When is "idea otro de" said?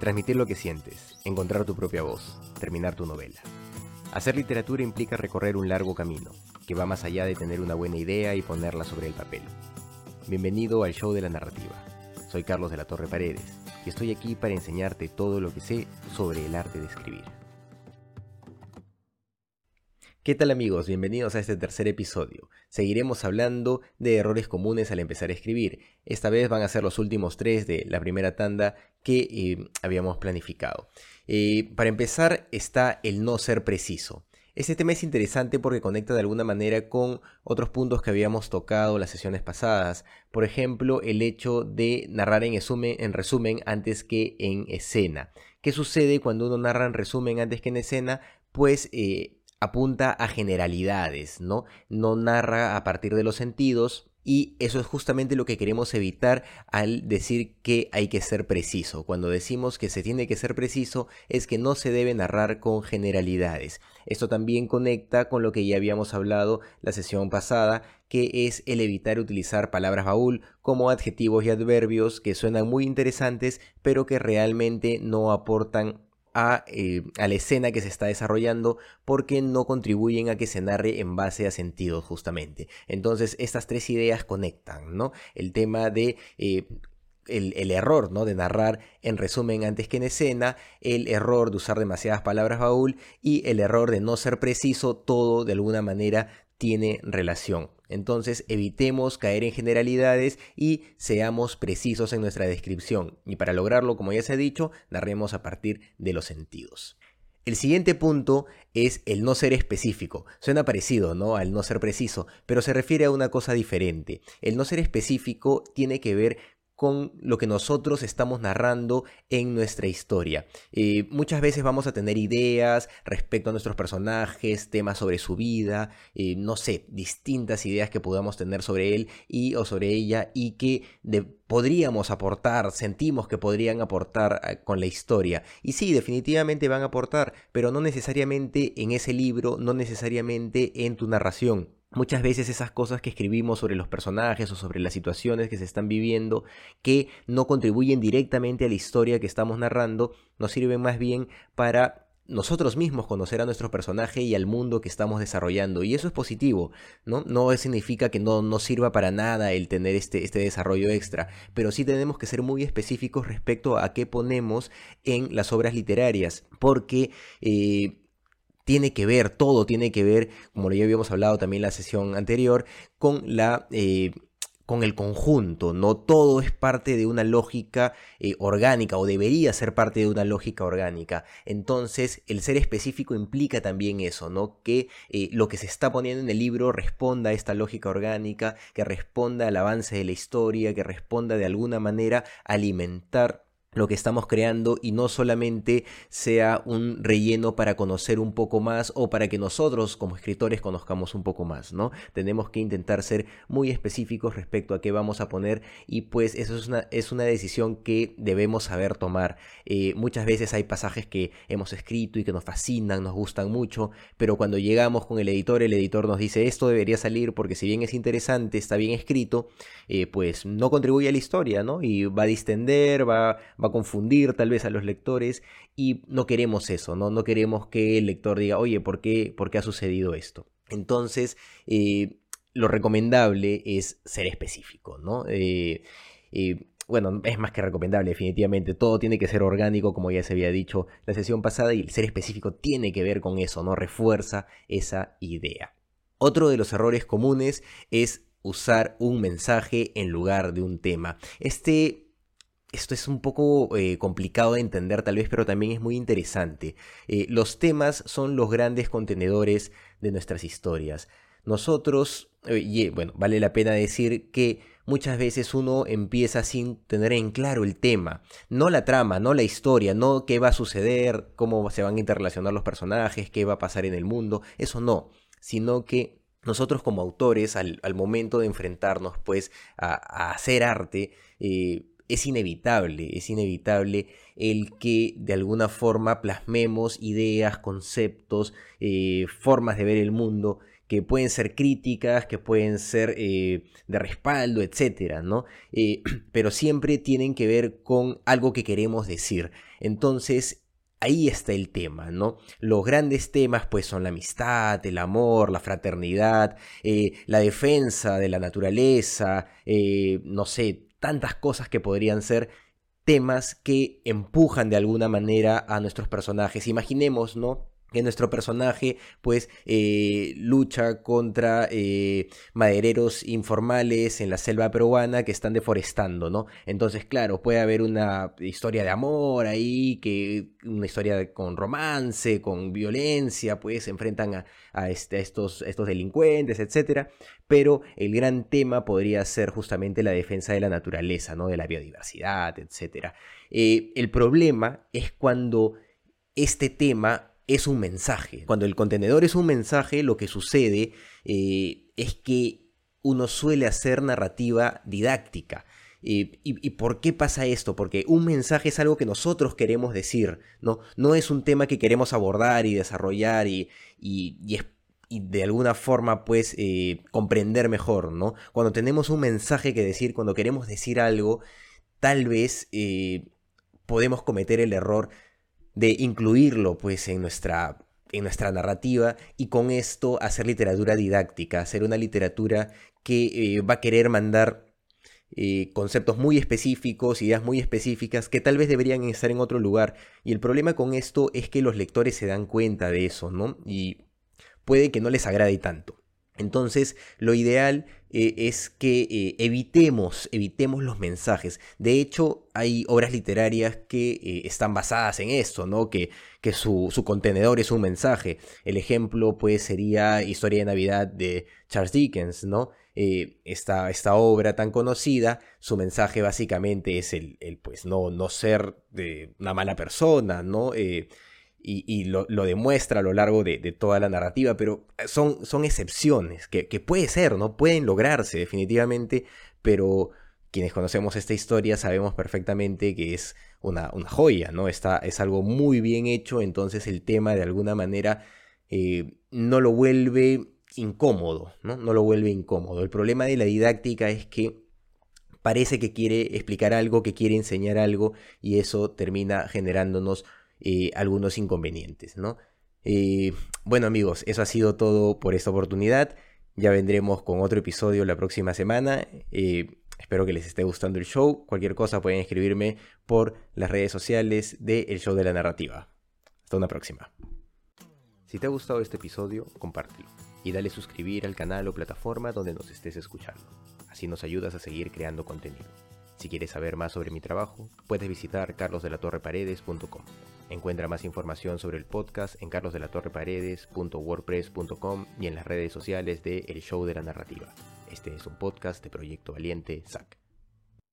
245.20-246.56